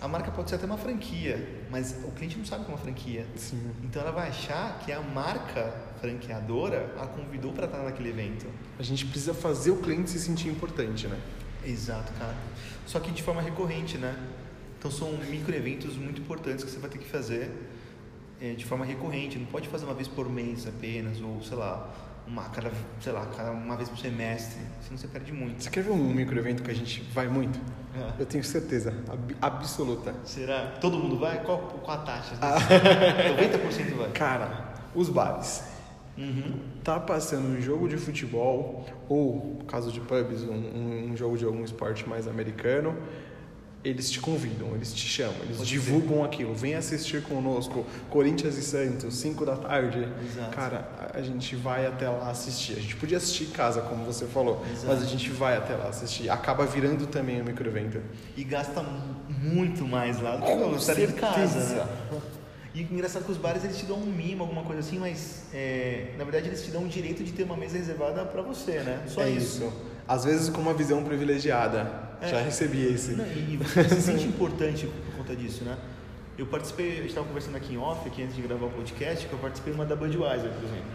[0.02, 2.82] A marca pode ser até uma franquia, mas o cliente não sabe que é uma
[2.82, 3.26] franquia.
[3.36, 3.72] Sim.
[3.84, 8.46] Então ela vai achar que a marca franqueadora a convidou para estar naquele evento.
[8.78, 11.20] A gente precisa fazer o cliente se sentir importante, né?
[11.66, 12.36] Exato, cara.
[12.86, 14.16] Só que de forma recorrente, né?
[14.78, 17.52] Então são micro eventos muito importantes que você vai ter que fazer
[18.42, 19.38] eh, de forma recorrente.
[19.38, 21.90] Não pode fazer uma vez por mês apenas, ou sei lá,
[22.30, 24.60] uma, cada, sei lá, cada, uma vez por semestre.
[24.82, 25.64] Senão você perde muito.
[25.64, 27.60] Você quer ver um microevento que a gente vai muito?
[27.96, 28.22] É.
[28.22, 30.14] Eu tenho certeza, ab- absoluta.
[30.24, 30.74] Será?
[30.80, 31.44] Todo mundo vai?
[31.44, 32.36] Qual, qual a taxa?
[32.38, 34.12] 90% vai.
[34.12, 35.64] Cara, os bares.
[36.18, 36.60] Uhum.
[36.84, 41.46] Tá passando um jogo de futebol, ou, no caso de pubs, um- um jogo de
[41.46, 42.96] algum esporte mais americano,
[43.84, 46.54] eles te convidam, eles te chamam, eles Pode divulgam aquilo.
[46.54, 50.06] Vem assistir conosco, Corinthians e Santos, 5 da tarde.
[50.26, 50.52] Exato.
[50.56, 52.74] Cara, a- gente vai até lá assistir.
[52.74, 54.88] A gente podia assistir em casa, como você falou, Exato.
[54.88, 56.30] mas a gente vai até lá assistir.
[56.30, 58.02] Acaba virando também um microevento.
[58.36, 61.60] E gasta mu- muito mais lá do que Com eu estaria em casa.
[62.12, 62.22] Né?
[62.76, 65.00] E o engraçado é que os bares eles te dão um mimo, alguma coisa assim,
[65.00, 68.42] mas é, na verdade eles te dão o direito de ter uma mesa reservada pra
[68.42, 69.04] você, né?
[69.08, 69.64] Só é isso.
[69.64, 69.74] isso.
[70.10, 72.10] Às vezes com uma visão privilegiada.
[72.20, 72.30] É.
[72.30, 73.12] Já recebi esse.
[73.12, 75.78] Não, e você se sente importante por conta disso, né?
[76.36, 79.28] Eu participei, a gente estava conversando aqui em off, aqui antes de gravar o podcast,
[79.28, 80.92] que eu participei uma da Budweiser, por exemplo.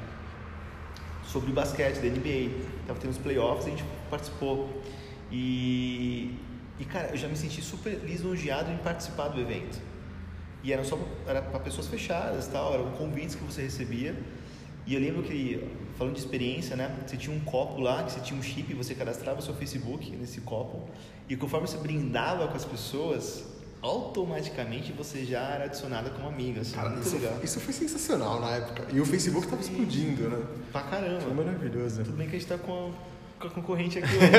[1.29, 2.50] Sobre basquete da NBA.
[2.88, 4.83] Tava tendo os playoffs, a gente participou.
[5.31, 6.37] E,
[6.81, 9.81] e cara, eu já me senti super lisonjeado em participar do evento.
[10.64, 14.16] E era só era para pessoas fechadas, tal, eram convites que você recebia.
[14.87, 15.66] E eu lembro que,
[15.97, 16.94] falando de experiência, né?
[17.07, 20.40] Você tinha um copo lá, que você tinha um chip, você cadastrava seu Facebook nesse
[20.42, 20.88] copo.
[21.29, 23.44] E conforme você brindava com as pessoas,
[23.81, 26.61] automaticamente você já era adicionada como amiga.
[26.61, 28.87] Assim, Cara, isso, isso foi sensacional na época.
[28.92, 30.42] E o Facebook tava explodindo, né?
[30.73, 31.20] Pra caramba.
[31.20, 32.03] Foi maravilhoso.
[32.05, 32.90] Tudo bem que a gente tá com
[33.38, 34.31] a, com a concorrente aqui hoje.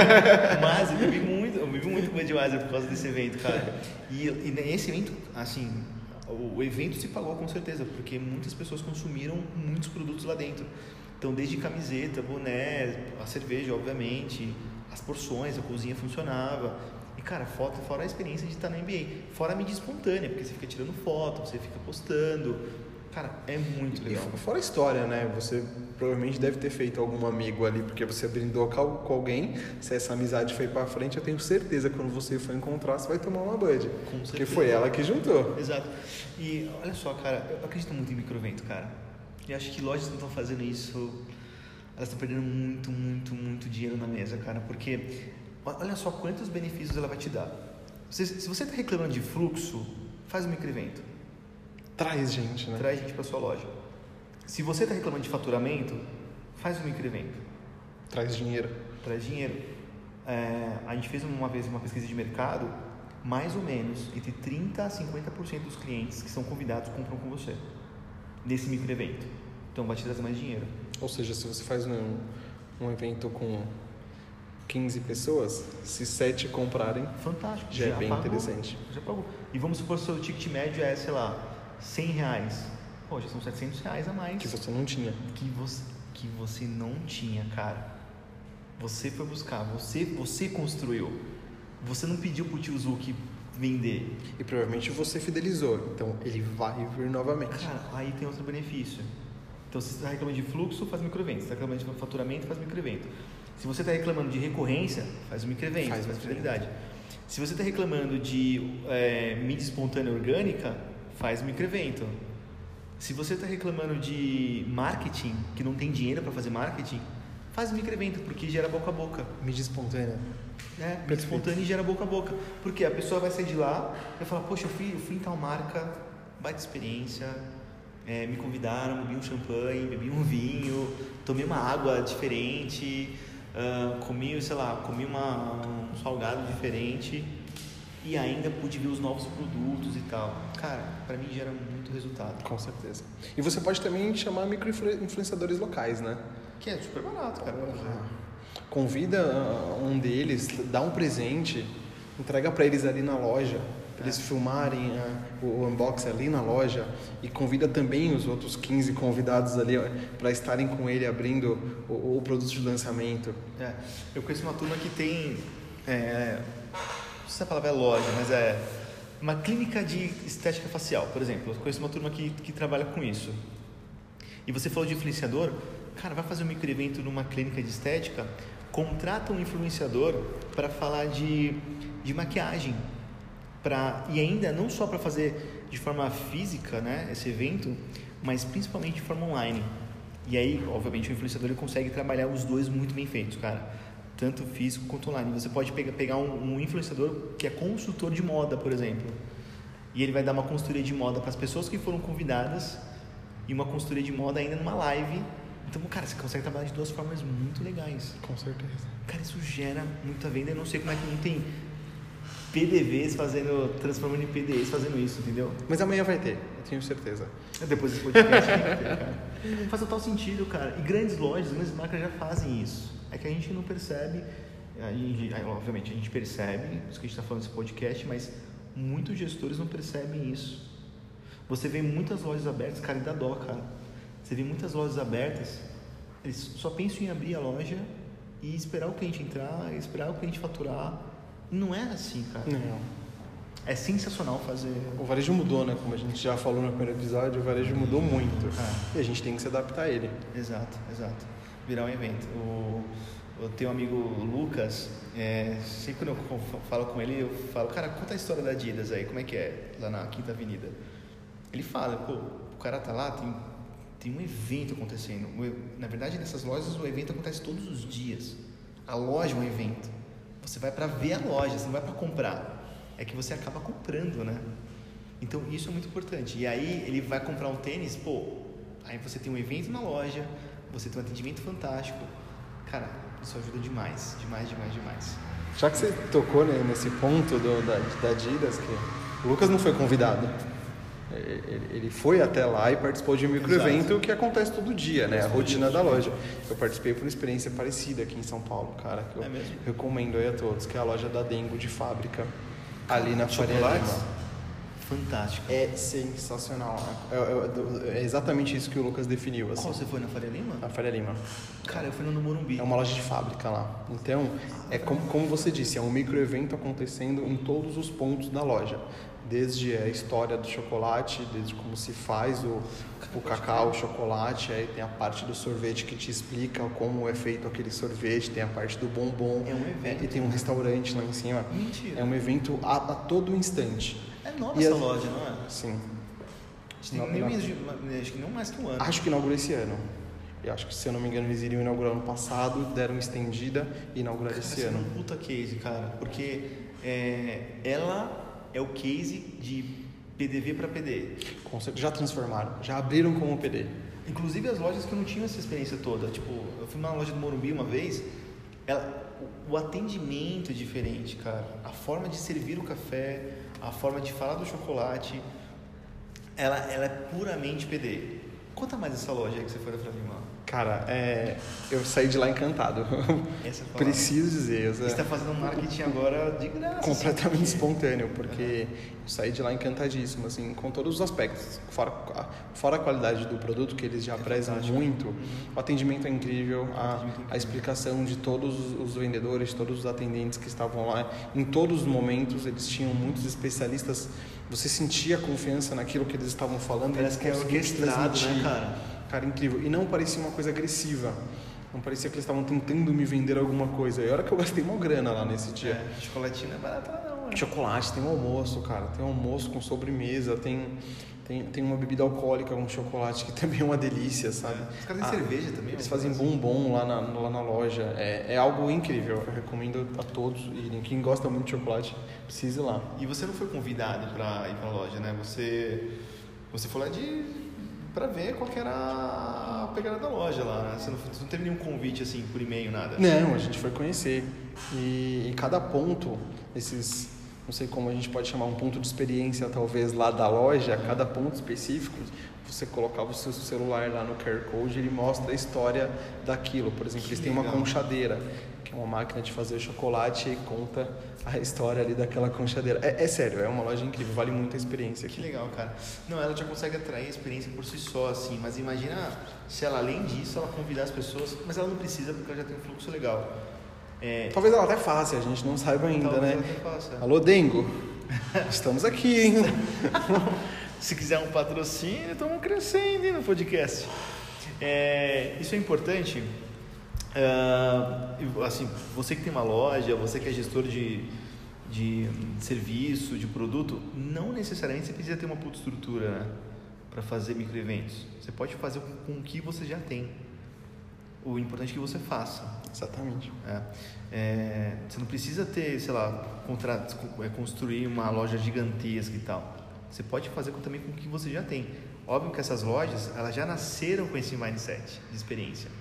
[0.62, 3.82] Mas eu bebi muito, eu bebi muito Budweiser por causa desse evento, cara.
[4.12, 5.72] E, e nesse evento, assim,
[6.28, 10.66] o, evento se pagou com certeza, porque muitas pessoas consumiram muitos produtos lá dentro.
[11.18, 14.54] Então, desde camiseta, boné, a cerveja, obviamente,
[14.92, 16.78] as porções, a cozinha funcionava.
[17.18, 19.34] E, cara, foto, fora a experiência de estar na NBA.
[19.34, 22.60] Fora a mídia espontânea, porque você fica tirando foto, você fica postando.
[23.16, 24.26] Cara, é muito E legal.
[24.26, 25.32] f- fora a história, né?
[25.36, 25.64] Você
[25.98, 29.56] provavelmente deve ter feito algum amigo ali, porque você brindou com al- com alguém.
[29.80, 33.08] Se essa amizade foi pra frente, eu tenho certeza que quando você for encontrar, você
[33.08, 33.90] vai tomar uma Bud.
[34.12, 35.58] Com Porque foi ela que juntou.
[35.58, 35.88] Exato.
[36.38, 38.92] E olha só, cara, eu acredito muito em microevento, cara.
[39.48, 41.24] E acho que lojas que estão fazendo isso,
[41.96, 44.60] elas estão perdendo muito, muito, muito dinheiro na mesa, cara.
[44.60, 45.30] Porque
[45.64, 47.50] olha só quantos benefícios ela vai te dar.
[48.10, 49.88] Se, se você está reclamando de fluxo,
[50.28, 51.02] faz um microevento.
[51.98, 52.78] Traz gente, né?
[52.78, 53.66] Traz gente para sua loja.
[54.46, 55.96] Se você está reclamando de faturamento,
[56.56, 57.38] faz um microevento.
[58.10, 58.70] Traz dinheiro.
[59.04, 59.62] Traz dinheiro.
[60.28, 62.70] É, a gente fez uma vez uma pesquisa de mercado,
[63.24, 67.56] mais ou menos entre 30% a 50% dos clientes que são convidados compram com você
[68.46, 69.26] nesse microevento.
[69.72, 70.66] Então vai te trazer mais dinheiro.
[71.02, 72.18] Ou seja, se você faz um,
[72.80, 73.64] um evento com
[74.68, 77.72] 15 pessoas, se 7 comprarem, Fantástico.
[77.72, 78.78] Já é bem pagou, interessante.
[78.94, 79.26] Já pagou.
[79.54, 81.55] E vamos supor que o seu ticket médio é, sei lá,
[81.86, 82.66] 100 reais.
[83.08, 85.14] Pô, já são 700 reais a mais que você não tinha.
[85.36, 87.96] que você, que você não tinha, cara.
[88.80, 91.22] Você foi buscar, você, você construiu.
[91.86, 93.16] Você não pediu pro tio Zuki
[93.58, 94.18] vender.
[94.40, 97.60] E provavelmente você fidelizou, então ele vai vir novamente.
[97.60, 99.04] Cara, aí tem outro benefício.
[99.70, 101.42] Então, se você está reclamando de fluxo, faz microevento.
[101.42, 103.08] Se você está reclamando de faturamento, faz microevento.
[103.58, 106.68] Se você está reclamando de recorrência, faz um microevento, Faz faz, fidelidade.
[107.28, 110.76] Se você está reclamando de é, mídia espontânea orgânica,
[111.16, 112.08] faz um microevento.
[113.00, 117.02] Se você está reclamando de marketing, que não tem dinheiro para fazer marketing,
[117.54, 119.26] faz um microevento, porque gera boca a boca.
[119.44, 120.18] Mídia espontânea.
[120.80, 122.34] É, mídia espontânea e gera boca a boca.
[122.64, 125.16] Porque a pessoa vai sair de lá e vai falar, poxa, eu fui, eu fui
[125.16, 125.94] em tal marca,
[126.40, 127.28] baita experiência,
[128.08, 130.94] é, me convidaram, bebi um champanhe, bebi um vinho,
[131.26, 133.18] tomei uma água diferente,
[133.56, 137.24] ah, comi, sei lá, comi uma, um salgado diferente
[138.06, 140.40] e ainda pude ver os novos produtos e tal.
[140.60, 142.44] Cara, pra mim gera muito resultado.
[142.44, 143.04] Com certeza.
[143.36, 146.16] E você pode também chamar micro-influenciadores locais, né?
[146.60, 147.58] Que é super barato, cara.
[147.58, 147.90] pra fazer.
[148.70, 151.66] Convida ah, um deles, dá um presente,
[152.20, 153.60] entrega pra eles ali na loja.
[153.96, 156.86] para eles filmarem uh, o, o unboxing ali na loja
[157.24, 159.78] e convida também os outros 15 convidados ali
[160.20, 161.58] para estarem com ele abrindo
[161.90, 163.34] o, o, produto de lançamento.
[163.60, 163.74] É,
[164.14, 165.38] eu conheço uma turma que tem,
[165.88, 166.40] é,
[167.36, 168.58] se a palavra é loja, mas é
[169.22, 171.52] uma clínica de estética facial, por exemplo.
[171.52, 173.30] Eu conheço uma turma que, que trabalha com isso.
[174.48, 175.52] E você falou de influenciador,
[175.98, 178.26] cara, vai fazer um micro evento numa clínica de estética,
[178.72, 180.14] contrata um influenciador
[180.56, 181.54] para falar de,
[182.06, 182.74] de maquiagem.
[183.62, 187.76] Pra, e ainda não só para fazer de forma física né, esse evento,
[188.24, 189.62] mas principalmente de forma online.
[190.28, 193.62] E aí, obviamente, o influenciador ele consegue trabalhar os dois muito bem feitos, cara.
[194.18, 195.40] Tanto físico quanto online.
[195.40, 199.12] Você pode pegar, um, um influenciador que é consultor de moda, por exemplo.
[199.94, 202.78] E ele vai dar uma consultoria de moda para as pessoas que foram convidadas
[203.48, 205.22] e uma consultoria de moda ainda numa live.
[205.68, 208.16] Então, cara, você consegue trabalhar de duas formas muito legais.
[208.22, 208.88] Com certeza.
[209.08, 210.52] Cara, isso gera muita venda.
[210.52, 211.42] Eu não sei como é que não tem
[212.56, 215.52] PDVs fazendo, transformando em PDEs fazendo isso, entendeu?
[215.68, 217.28] Mas amanhã vai ter, eu tenho certeza.
[217.68, 219.35] Depois desse podcast vai ter, cara.
[219.70, 220.76] Faz total sentido, cara.
[220.80, 222.94] E grandes lojas, grandes marcas já fazem isso.
[223.12, 224.24] É que a gente não percebe,
[224.80, 228.32] aí, obviamente a gente percebe, isso que a gente está falando nesse podcast, mas
[228.76, 230.70] muitos gestores não percebem isso.
[231.48, 233.64] Você vê muitas lojas abertas, cara, e dá dó, cara.
[234.24, 235.60] Você vê muitas lojas abertas,
[236.24, 237.78] eles só pensam em abrir a loja
[238.42, 241.00] e esperar o cliente entrar, esperar o cliente faturar.
[241.52, 242.46] Não é assim, cara.
[242.50, 243.05] Não.
[243.68, 244.76] É sensacional fazer.
[245.00, 245.76] O varejo mudou, né?
[245.82, 248.48] Como a gente já falou no primeiro episódio, o varejo mudou muito.
[248.48, 248.98] É.
[248.98, 250.10] E a gente tem que se adaptar a ele.
[250.36, 251.26] Exato, exato.
[251.68, 252.28] Virar um evento.
[252.38, 252.84] O,
[253.42, 257.90] eu tenho um amigo Lucas, é, sempre quando eu falo com ele, eu falo, cara,
[257.90, 260.70] conta a história da Adidas aí, como é que é, lá na Quinta Avenida.
[261.52, 263.36] Ele fala, pô, o cara tá lá, tem,
[264.00, 265.28] tem um evento acontecendo.
[265.78, 268.36] Na verdade, nessas lojas o evento acontece todos os dias.
[268.88, 269.90] A loja é um evento.
[270.44, 272.55] Você vai para ver a loja, você não vai para comprar.
[272.98, 274.40] É que você acaba comprando, né?
[275.22, 276.38] Então isso é muito importante.
[276.38, 278.26] E aí ele vai comprar um tênis, pô,
[278.86, 280.26] aí você tem um evento na loja,
[280.72, 282.00] você tem um atendimento fantástico.
[282.70, 282.90] Cara,
[283.22, 285.16] isso ajuda demais, demais, demais, demais.
[285.58, 289.58] Já que você tocou né, nesse ponto do, da, da Adidas, que o Lucas não
[289.58, 290.28] foi convidado.
[291.72, 295.22] Ele foi até lá e participou de um microevento que acontece todo dia, né?
[295.22, 296.12] A rotina da loja.
[296.50, 299.30] Eu participei por uma experiência parecida aqui em São Paulo, cara, que eu é
[299.66, 302.26] recomendo aí a todos, que é a loja da Dengo de fábrica,
[302.88, 304.16] ali na Faria Lima.
[304.88, 305.52] Fantástico.
[305.52, 306.78] É sensacional.
[307.12, 309.52] É, é, é, exatamente isso que o Lucas definiu.
[309.52, 309.64] Assim.
[309.64, 310.56] Qual você foi na Faria Lima?
[310.62, 311.16] Na Faria Lima.
[311.66, 312.60] Cara, eu fui no Morumbi.
[312.60, 313.84] É uma loja de fábrica lá.
[313.90, 314.30] Então,
[314.70, 318.80] é como, como você disse, é um microevento acontecendo em todos os pontos da loja
[319.30, 322.62] desde a história do chocolate, desde como se faz o,
[323.14, 327.16] o cacau, o chocolate, aí tem a parte do sorvete que te explica como é
[327.16, 329.44] feito aquele sorvete, tem a parte do bombom.
[329.48, 330.04] É um evento.
[330.04, 331.46] E tem um restaurante lá em cima.
[331.52, 332.00] Mentira.
[332.00, 334.00] É um evento a, a todo instante.
[334.24, 334.78] É nova e essa a...
[334.78, 335.50] loja, não é?
[335.50, 335.80] Sim.
[336.80, 338.84] Acho que, nem, acho que não mais que um ano.
[338.84, 339.76] Acho que inaugurou esse ano.
[340.44, 343.68] Eu acho que, se eu não me engano, eles iriam inaugurar ano passado, deram estendida
[343.96, 344.78] e inauguraram esse ano.
[344.78, 346.52] É um puta case, cara, porque
[346.84, 348.25] é, ela
[348.56, 349.66] é o case de
[350.18, 351.18] PDV para PD.
[351.76, 353.66] Já transformaram, já abriram como PD.
[354.08, 356.08] Inclusive as lojas que não tinham essa experiência toda.
[356.08, 358.02] Tipo, eu fui numa loja do Morumbi uma vez,
[358.66, 359.14] ela,
[359.50, 361.46] o atendimento é diferente, cara.
[361.66, 365.22] A forma de servir o café, a forma de falar do chocolate,
[366.38, 368.20] ela, ela é puramente PD.
[368.54, 370.16] Conta mais essa loja aí que você foi da Lima.
[370.46, 371.38] Cara, é,
[371.72, 372.86] eu saí de lá encantado.
[373.44, 374.74] Essa Preciso dizer.
[374.74, 376.82] Você está fazendo um marketing agora de graça.
[376.82, 378.78] Completamente assim, espontâneo, porque uhum.
[379.04, 381.60] eu saí de lá encantadíssimo, assim, com todos os aspectos.
[381.70, 381.92] Fora,
[382.54, 385.16] fora a qualidade do produto, que eles já é prezam muito, uhum.
[385.56, 389.80] o atendimento é incrível, a, atendimento é a explicação de todos os vendedores, de todos
[389.80, 391.10] os atendentes que estavam lá.
[391.36, 394.10] Em todos os momentos, eles tinham muitos especialistas.
[394.48, 396.94] Você sentia confiança naquilo que eles estavam falando.
[396.94, 398.95] Parece que é orquestrado, né, cara?
[399.10, 399.62] Cara, incrível.
[399.62, 401.14] E não parecia uma coisa agressiva.
[401.76, 404.02] Não parecia que eles estavam tentando me vender alguma coisa.
[404.02, 405.74] E a hora que eu gastei uma grana lá nesse dia.
[405.74, 407.36] É, chocolatinho não é barato não, né?
[407.36, 408.86] Chocolate, tem um almoço, cara.
[408.96, 410.70] Tem um almoço com sobremesa, tem,
[411.26, 414.62] tem, tem uma bebida alcoólica com chocolate que também é uma delícia, sabe?
[414.62, 414.80] É.
[414.80, 415.74] Os caras têm ah, cerveja também?
[415.74, 416.24] Eles fazem assim.
[416.24, 417.94] bombom lá na, lá na loja.
[417.98, 419.22] É, é algo incrível.
[419.28, 420.80] Eu recomendo a todos irem.
[420.80, 421.94] Quem gosta muito de chocolate,
[422.26, 422.82] precisa ir lá.
[423.02, 425.14] E você não foi convidado para ir para a loja, né?
[425.22, 425.92] Você,
[426.54, 427.45] você foi lá de
[427.96, 430.76] para ver qual era a pegada da loja lá, né?
[430.78, 432.98] Você não, você não teve nenhum convite assim por e-mail, nada?
[433.00, 434.26] Não, a gente foi conhecer.
[434.74, 436.18] E em cada ponto,
[436.54, 437.08] esses,
[437.48, 440.78] não sei como a gente pode chamar, um ponto de experiência talvez lá da loja,
[440.86, 441.98] cada ponto específico,
[442.46, 445.90] você colocava o seu celular lá no QR Code, ele mostra a história
[446.26, 446.72] daquilo.
[446.72, 448.20] Por exemplo, que eles têm uma conchadeira,
[448.76, 450.88] uma máquina de fazer chocolate e conta
[451.26, 452.80] a história ali daquela conchadeira.
[452.84, 455.22] É, é sério, é uma loja incrível, vale muito a experiência Que aqui.
[455.22, 455.74] legal, cara.
[456.10, 459.12] Não, ela já consegue atrair a experiência por si só, assim, mas imagina
[459.48, 462.48] se ela, além disso, ela convidar as pessoas, mas ela não precisa porque ela já
[462.48, 463.32] tem um fluxo legal.
[464.02, 466.44] É, Talvez ela até faça, a gente não saiba ainda, talvez né?
[466.44, 466.98] ela até faça.
[467.02, 467.66] Alô, Dengo.
[468.50, 469.34] Estamos aqui, hein?
[470.80, 473.88] Se quiser um patrocínio, estamos crescendo hein, no podcast.
[474.62, 476.22] É, isso é importante.
[477.16, 481.06] E, assim, você que tem uma loja, você que é gestor de,
[481.70, 486.32] de serviço, de produto, não necessariamente você precisa ter uma puta estrutura né,
[486.92, 488.06] para fazer microeventos.
[488.22, 490.10] Você pode fazer com, com o que você já tem.
[491.24, 492.62] O importante é que você faça.
[492.72, 493.32] Exatamente.
[493.48, 493.62] É.
[494.12, 496.12] É, você não precisa ter, sei lá,
[496.46, 496.86] contra,
[497.22, 499.56] é, construir uma loja gigantesca e tal.
[499.90, 501.68] Você pode fazer também com o que você já tem.
[502.06, 505.72] Óbvio que essas lojas, elas já nasceram com esse mindset de experiência.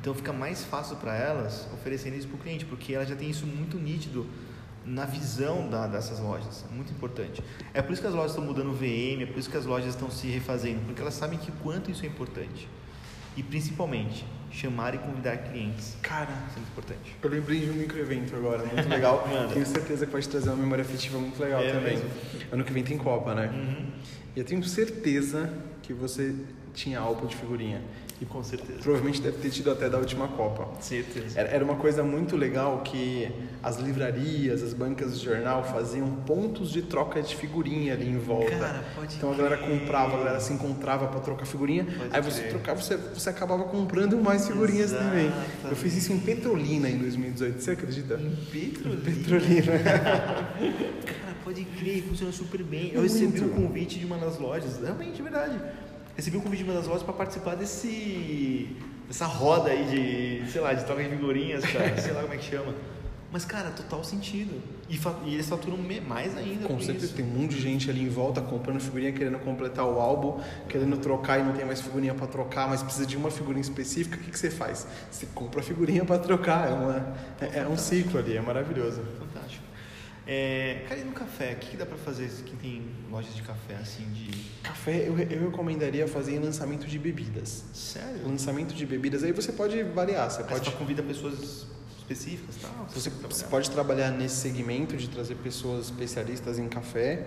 [0.00, 3.28] Então fica mais fácil para elas oferecerem isso para o cliente, porque elas já têm
[3.30, 4.26] isso muito nítido
[4.84, 6.64] na visão da, dessas lojas.
[6.70, 7.42] É muito importante.
[7.74, 9.66] É por isso que as lojas estão mudando o VM, é por isso que as
[9.66, 12.68] lojas estão se refazendo, porque elas sabem que quanto isso é importante.
[13.36, 15.96] E principalmente, chamar e convidar clientes.
[16.02, 17.16] Cara, Isso é muito importante.
[17.22, 19.28] eu lembrei de um microevento agora, muito legal.
[19.52, 21.96] Tenho certeza que pode trazer uma memória afetiva muito legal É também.
[21.98, 22.10] mesmo?
[22.50, 23.46] Ano que vem tem Copa, né?
[23.54, 23.86] Uhum.
[24.34, 26.34] E eu tenho certeza que você
[26.74, 27.80] tinha álbum de figurinha.
[28.20, 28.80] E com certeza.
[28.82, 30.68] Provavelmente deve ter tido até da última Copa.
[30.80, 31.38] Certeza.
[31.38, 33.30] Era uma coisa muito legal que
[33.62, 38.50] as livrarias, as bancas de jornal faziam pontos de troca de figurinha ali em volta.
[38.56, 39.78] Cara, pode então a galera crer.
[39.78, 41.84] comprava, a galera se encontrava para trocar figurinha.
[41.84, 42.50] Pode aí você crer.
[42.50, 45.04] trocava, você, você acabava comprando mais figurinhas Exato.
[45.04, 45.30] também.
[45.68, 48.14] Eu fiz isso em Petrolina em 2018, você acredita?
[48.14, 49.00] Em Petrolina.
[49.02, 49.72] Petrolina.
[51.06, 52.90] Cara, pode crer, funciona super bem.
[52.92, 55.58] Eu recebi um convite de uma das lojas, realmente, de verdade.
[56.18, 58.76] Recebi um convite de uma das lojas para participar desse.
[59.06, 59.84] dessa roda aí
[60.42, 61.96] de, sei lá, de troca de figurinhas, cara.
[62.02, 62.74] sei lá como é que chama.
[63.30, 64.60] Mas, cara, total sentido.
[64.88, 65.78] E, e eles faturam
[66.08, 67.14] mais ainda Com certeza isso.
[67.14, 70.96] tem um monte de gente ali em volta comprando figurinha, querendo completar o álbum, querendo
[70.96, 74.16] trocar e não tem mais figurinha para trocar, mas precisa de uma figurinha específica.
[74.16, 74.88] O que, que você faz?
[75.12, 76.68] Você compra a figurinha para trocar.
[76.68, 79.02] É, uma, é, é um ciclo ali, é maravilhoso.
[79.20, 79.62] Fantástico.
[80.26, 81.52] É, cara, e no café?
[81.52, 84.30] O que, que dá pra fazer quem tem lojas de café assim de.
[84.62, 87.64] Café eu, eu recomendaria fazer em lançamento de bebidas.
[87.72, 88.26] Sério?
[88.26, 91.66] Lançamento de bebidas, aí você pode variar, você Aí pode Você convida pessoas
[91.98, 92.86] específicas tal?
[92.88, 93.50] Você, pode você trabalhar.
[93.50, 97.26] pode trabalhar nesse segmento de trazer pessoas especialistas em café.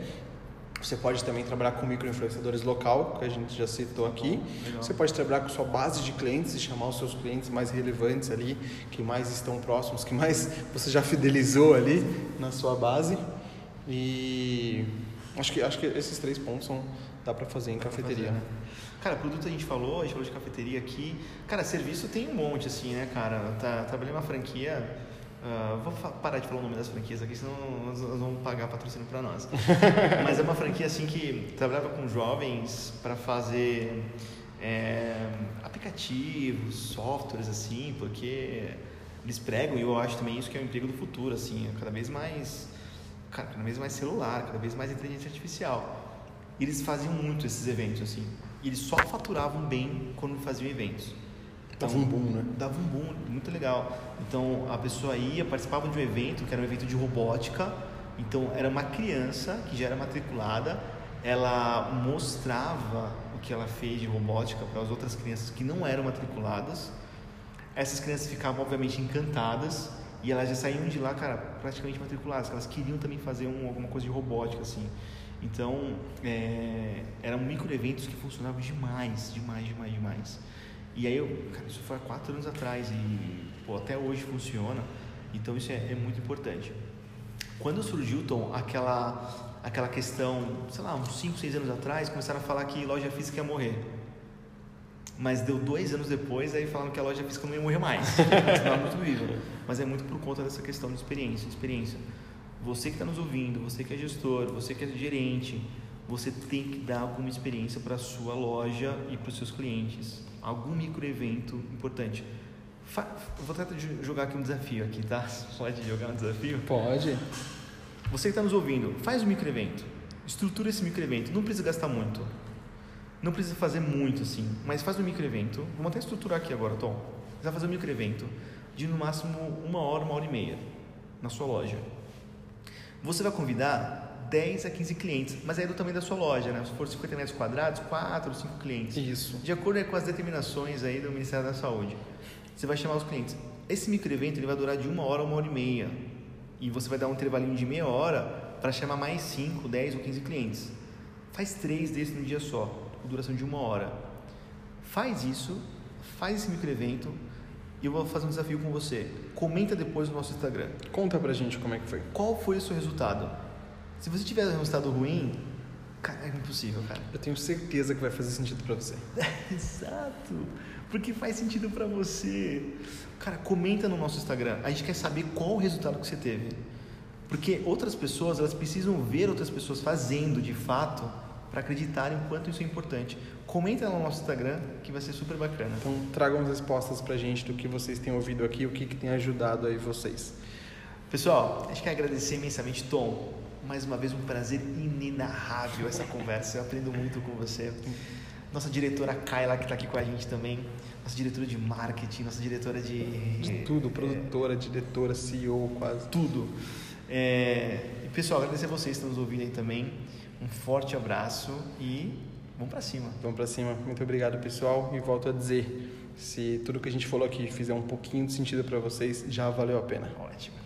[0.82, 4.42] Você pode também trabalhar com microinfluenciadores local, que a gente já citou aqui.
[4.66, 4.82] Legal.
[4.82, 8.32] Você pode trabalhar com sua base de clientes e chamar os seus clientes mais relevantes
[8.32, 8.58] ali,
[8.90, 12.04] que mais estão próximos, que mais você já fidelizou ali
[12.40, 13.16] na sua base.
[13.88, 14.86] E
[15.38, 16.84] acho que acho que esses três pontos são
[17.24, 18.28] dá para fazer em Dá cafeteria.
[18.28, 18.42] fazer, né?
[19.02, 21.16] Cara, produto a gente falou, a gente falou de cafeteria aqui.
[21.48, 23.56] Cara, serviço tem um monte, assim, né, cara?
[23.60, 24.98] Tá, trabalhei numa franquia.
[25.44, 25.92] ah, vou
[26.22, 27.54] parar de falar o nome das franquias aqui, senão
[27.86, 29.48] nós, nós vamos pagar patrocínio pra nós.
[30.24, 34.04] Mas é uma franquia, assim, que trabalhava com jovens para fazer
[34.62, 35.30] é,
[35.64, 38.70] aplicativos, softwares, assim, porque
[39.24, 41.80] eles pregam, e eu acho também isso que é o emprego do futuro, assim, é
[41.80, 42.70] cada vez mais.
[43.32, 46.02] Cara, cada vez mais celular, cada vez mais inteligência artificial.
[46.60, 48.28] E eles faziam muito esses eventos, assim.
[48.62, 51.16] E eles só faturavam bem quando faziam eventos.
[51.80, 52.46] Dava um boom, né?
[52.58, 53.98] Dava um boom, muito legal.
[54.28, 57.74] Então a pessoa ia, participava de um evento, que era um evento de robótica.
[58.20, 60.80] Então era uma criança que já era matriculada,
[61.24, 66.04] ela mostrava o que ela fez de robótica para as outras crianças que não eram
[66.04, 66.92] matriculadas.
[67.76, 69.90] Essas crianças ficavam obviamente encantadas
[70.24, 72.50] e elas já saíam de lá, cara, praticamente matriculadas.
[72.52, 74.88] Elas queriam também fazer um, alguma coisa de robótica assim.
[75.42, 80.40] Então, é, eram micro eventos que funcionavam demais, demais, demais, demais.
[80.96, 84.84] E aí, eu, cara, isso foi há quatro anos atrás e pô, até hoje funciona.
[85.34, 86.72] Então, isso é, é muito importante.
[87.58, 92.44] Quando surgiu, Tom, aquela, aquela questão, sei lá, uns 5, 6 anos atrás, começaram a
[92.44, 94.01] falar que loja física ia morrer.
[95.22, 98.08] Mas deu dois anos depois, aí falaram que a loja física não ia morrer mais.
[98.82, 99.26] Muito viva.
[99.68, 101.48] Mas é muito por conta dessa questão de experiência.
[101.48, 102.00] experiência.
[102.66, 105.62] Você que está nos ouvindo, você que é gestor, você que é gerente,
[106.10, 110.24] você tem que dar alguma experiência para a sua loja e para os seus clientes.
[110.42, 112.24] Algum microevento importante.
[112.84, 113.08] Fa
[113.46, 115.22] vou tentar de- jogar aqui um desafio aqui, tá?
[115.56, 116.58] Pode jogar um desafio?
[116.66, 117.16] Pode.
[118.12, 119.86] Você que está nos ouvindo, faz um microevento.
[120.26, 121.32] Estrutura esse microevento.
[121.32, 122.20] Não precisa gastar muito.
[123.22, 124.48] Não precisa fazer muito, assim.
[124.66, 125.66] Mas faz um microevento.
[125.76, 126.94] Vamos até estruturar aqui agora, Tom.
[127.38, 128.26] Você vai fazer um microevento
[128.76, 130.58] de no máximo uma hora, uma hora e meia
[131.22, 131.78] na sua loja.
[133.04, 136.52] Você vai convidar 10 a 15 clientes, mas aí é do tamanho da sua loja,
[136.52, 136.64] né?
[136.66, 138.96] Se for 50 metros quadrados, 4 ou 5 clientes.
[138.96, 139.38] Isso.
[139.38, 141.96] De acordo com as determinações aí do Ministério da Saúde.
[142.56, 143.36] Você vai chamar os clientes.
[143.68, 145.90] Esse micro evento ele vai durar de uma hora a uma hora e meia.
[146.60, 148.22] E você vai dar um intervalinho de meia hora
[148.62, 150.72] para chamar mais 5, 10 ou 15 clientes.
[151.34, 153.94] Faz três desses no dia só, duração de uma hora.
[154.84, 155.62] Faz isso,
[156.18, 157.14] faz esse micro evento
[157.82, 159.10] e eu vou fazer um desafio com você.
[159.34, 160.70] Comenta depois no nosso Instagram.
[160.92, 162.02] Conta pra gente como é que foi.
[162.14, 163.30] Qual foi o seu resultado?
[164.00, 165.32] Se você tiver um resultado ruim,
[166.02, 167.02] cara, é impossível, cara.
[167.12, 168.96] Eu tenho certeza que vai fazer sentido para você.
[169.52, 170.36] Exato.
[170.90, 172.74] Porque faz sentido para você.
[173.20, 174.60] Cara, comenta no nosso Instagram.
[174.64, 176.50] A gente quer saber qual o resultado que você teve.
[177.30, 181.10] Porque outras pessoas, elas precisam ver outras pessoas fazendo de fato
[181.52, 183.18] para acreditarem o quanto isso é importante.
[183.46, 185.72] Comenta no nosso Instagram que vai ser super bacana.
[185.78, 188.96] Então tragam as respostas pra gente do que vocês têm ouvido aqui, o que, que
[188.96, 190.34] tem ajudado aí vocês.
[191.10, 193.34] Pessoal, acho que agradecer imensamente, Tom.
[193.68, 196.58] Mais uma vez um prazer inenarrável essa conversa.
[196.58, 197.74] Eu aprendo muito com você.
[198.54, 200.60] Nossa diretora Kyla, que está aqui com a gente também.
[201.04, 203.40] Nossa diretora de marketing, nossa diretora de.
[203.40, 206.08] De tudo, produtora, diretora, CEO, quase.
[206.08, 206.48] Tudo.
[207.10, 209.92] É, pessoal, agradecer a vocês que estão nos ouvindo aí também.
[210.42, 212.12] Um forte abraço e
[212.58, 213.10] vamos para cima.
[213.22, 213.74] Vamos para cima.
[213.86, 214.92] Muito obrigado, pessoal.
[214.94, 218.34] E volto a dizer, se tudo que a gente falou aqui fizer um pouquinho de
[218.34, 220.10] sentido para vocês, já valeu a pena.
[220.20, 220.61] Ótimo.